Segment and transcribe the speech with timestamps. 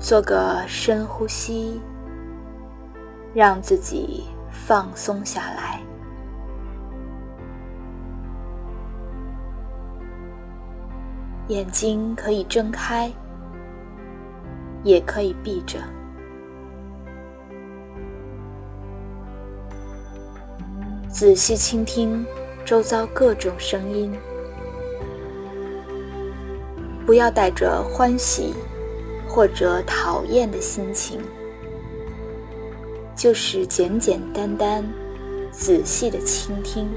[0.00, 1.78] 做个深呼吸，
[3.34, 5.78] 让自己放松下来。
[11.48, 13.12] 眼睛可以睁开，
[14.82, 15.78] 也可以闭着。
[21.08, 22.24] 仔细倾听
[22.64, 24.10] 周遭各种声音，
[27.04, 28.54] 不要带着欢喜
[29.32, 31.20] 或者讨厌的心情，
[33.16, 34.84] 就是简简单单、
[35.52, 36.88] 仔细的倾听，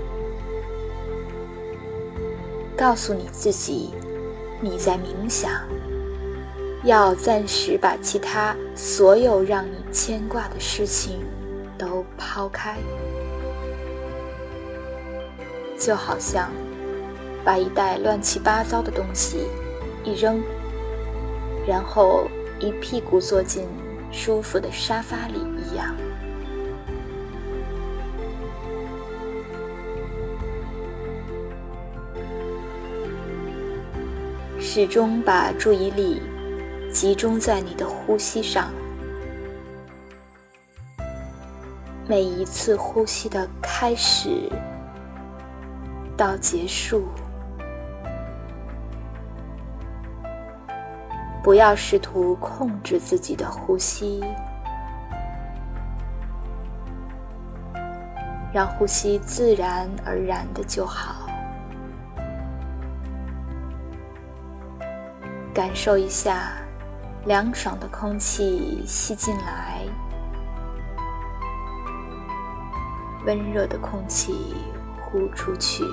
[2.76, 3.94] 告诉你自己。
[4.62, 5.52] 你在冥想，
[6.86, 11.20] 要暂时把其他所有让你牵挂的事情
[11.77, 12.77] 都抛开，
[15.77, 16.50] 就好像
[17.44, 19.50] 把一袋乱七八糟的东西
[20.05, 20.41] 一扔，
[21.68, 22.26] 然后
[22.64, 23.68] 一屁股坐进
[24.10, 25.94] 舒服的沙发里一样。
[34.58, 36.22] 始终把注意力
[36.90, 38.72] 集中在你的呼吸上，
[42.08, 44.50] 每一次呼吸的开始
[46.16, 47.04] 到结束，
[51.44, 54.24] 不要试图控制自己的呼吸，
[58.54, 61.27] 让呼吸自然而然的就好。
[65.53, 66.53] 感受一下
[67.25, 69.81] 凉爽的空气吸进来，
[73.25, 74.56] 温热的空气
[75.02, 75.84] 呼出去，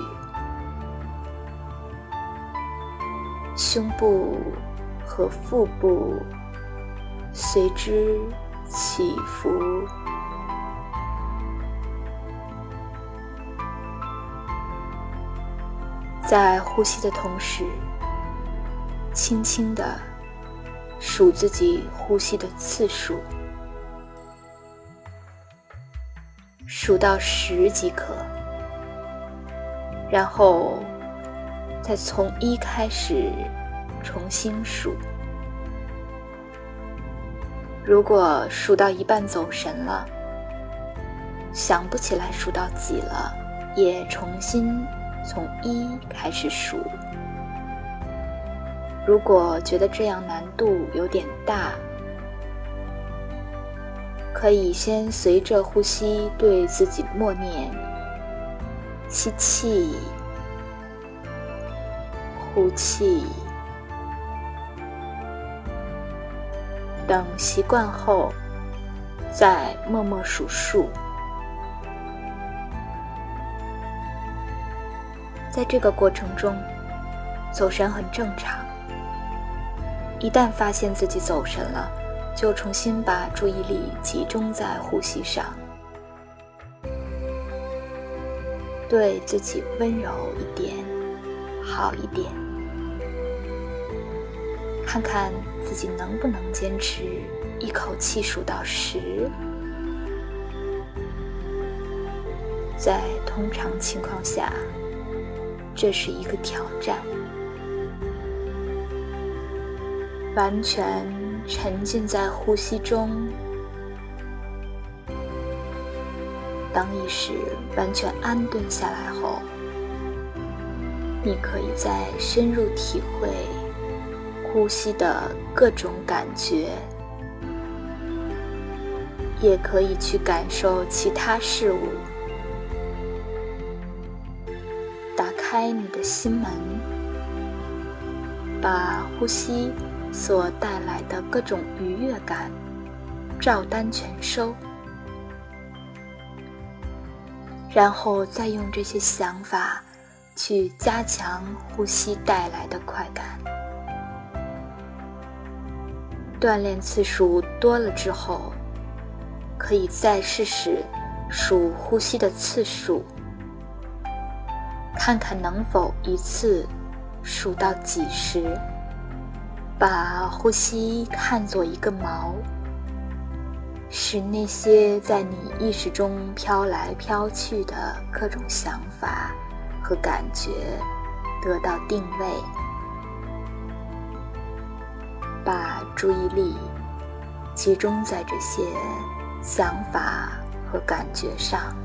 [3.55, 4.37] 胸部
[5.11, 6.15] 和腹部
[7.33, 8.17] 随之
[8.65, 9.51] 起伏，
[16.25, 17.65] 在呼吸的同时。
[19.13, 19.99] 轻轻的
[20.97, 23.19] 数自己呼吸的次数，
[26.65, 28.15] 数到十即可，
[30.09, 30.79] 然后
[31.81, 33.33] 再从一开始
[34.03, 34.95] 重新数。
[37.83, 40.05] 如果数到一半走神了，
[41.51, 43.33] 想不起来数到几了，
[43.75, 44.85] 也重新
[45.25, 46.77] 从一开始数。
[49.05, 51.73] 如果觉得这样难度有点大，
[54.31, 57.69] 可以先随着呼吸对自己默念：
[59.09, 59.95] 吸气，
[62.53, 63.25] 呼气。
[67.11, 68.31] 等习惯后，
[69.33, 70.87] 再默默数数。
[75.49, 76.55] 在这个过程中，
[77.51, 78.57] 走神很正常。
[80.21, 81.91] 一旦发现自己走神了，
[82.33, 85.43] 就重新把注意力集中在呼吸上，
[88.87, 90.77] 对自己温柔一点，
[91.61, 92.31] 好一点，
[94.91, 95.31] 看看
[95.63, 97.03] 自己能不能坚持
[97.61, 98.99] 一口气数到十。
[102.75, 104.51] 在通常情况下，
[105.73, 106.97] 这是一个挑战。
[110.35, 111.07] 完全
[111.47, 113.29] 沉浸在呼吸中，
[116.73, 117.31] 当意识
[117.77, 119.39] 完全安顿下来后，
[121.23, 123.29] 你可以再深入体会
[124.51, 126.69] 呼吸的各种感觉，
[129.41, 131.89] 也可以去感受其他事物，
[135.15, 136.51] 打开你的心门，
[138.61, 139.71] 把呼吸。
[140.13, 142.51] 所带来的各种愉悦感，
[143.39, 144.53] 照单全收，
[147.73, 149.81] 然后再用这些想法
[150.35, 151.41] 去加强
[151.73, 153.39] 呼吸带来的快感。
[156.41, 158.51] 锻炼次数多了之后，
[159.59, 160.83] 可以再试试
[161.29, 163.05] 数呼吸的次数，
[164.97, 166.67] 看看能否一次
[167.21, 168.57] 数到几十。
[169.77, 172.33] 把呼吸看作一个锚，
[173.89, 179.31] 使那些在你意识中飘来飘去的各种想法
[179.83, 180.51] 和感觉
[181.43, 182.27] 得到定位，
[185.43, 186.55] 把注意力
[187.53, 188.63] 集中在这些
[189.41, 190.29] 想法
[190.71, 191.75] 和感觉上，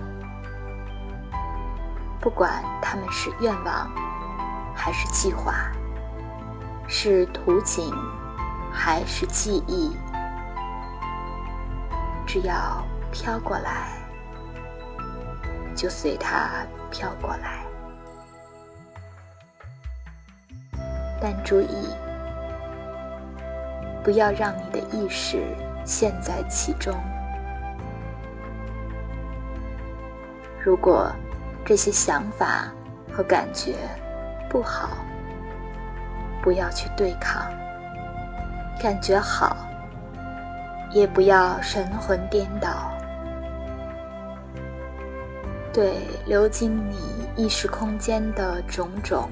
[2.21, 3.91] 不管他们是愿望
[4.75, 5.71] 还是计划，
[6.87, 7.93] 是图景
[8.71, 9.97] 还是记忆，
[12.27, 13.99] 只要飘过来，
[15.75, 17.65] 就随它飘过来。
[21.21, 21.89] 但注意，
[24.07, 25.43] 不要让你的意识
[25.85, 26.95] 陷在其中。
[30.63, 31.11] 如果
[31.65, 32.73] 这些想法
[33.13, 33.75] 和感觉
[34.49, 34.91] 不好，
[36.41, 37.51] 不要去对抗；
[38.81, 39.57] 感觉好，
[40.93, 42.93] 也不要神魂颠倒。
[45.73, 45.95] 对
[46.27, 46.97] 流经你
[47.35, 49.29] 意识空间的种种。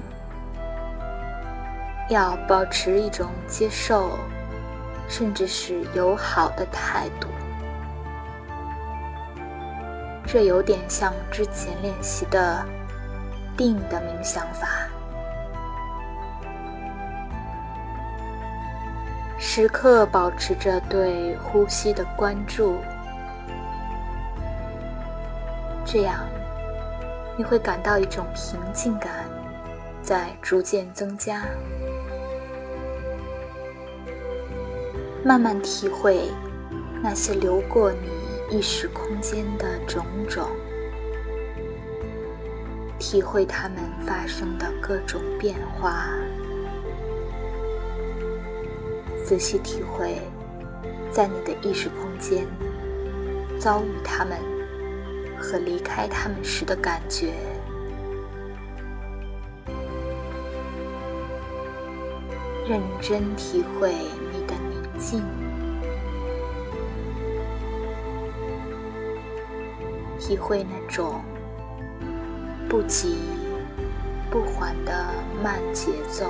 [2.09, 4.19] 要保持一种接受，
[5.07, 7.27] 甚至是友好的态度。
[10.27, 12.65] 这有点像之前练习的
[13.55, 14.67] 定的冥想法，
[19.37, 22.79] 时刻保持着对呼吸的关注，
[25.85, 26.19] 这样
[27.37, 29.11] 你会感到一种平静感
[30.01, 31.43] 在逐渐增加。
[35.25, 36.29] 慢慢体会
[37.01, 40.47] 那些流过你意识空间的种种，
[42.99, 46.09] 体会它们发生的各种变化，
[49.25, 50.21] 仔细体会
[51.09, 52.45] 在你的意识空间
[53.59, 54.37] 遭遇它们
[55.39, 57.33] 和离开它们时的感觉，
[62.69, 63.91] 认真体会
[64.31, 64.64] 你的。
[64.97, 65.23] 静，
[70.19, 71.21] 体会那种
[72.67, 73.17] 不急
[74.29, 75.13] 不缓的
[75.43, 76.25] 慢节奏。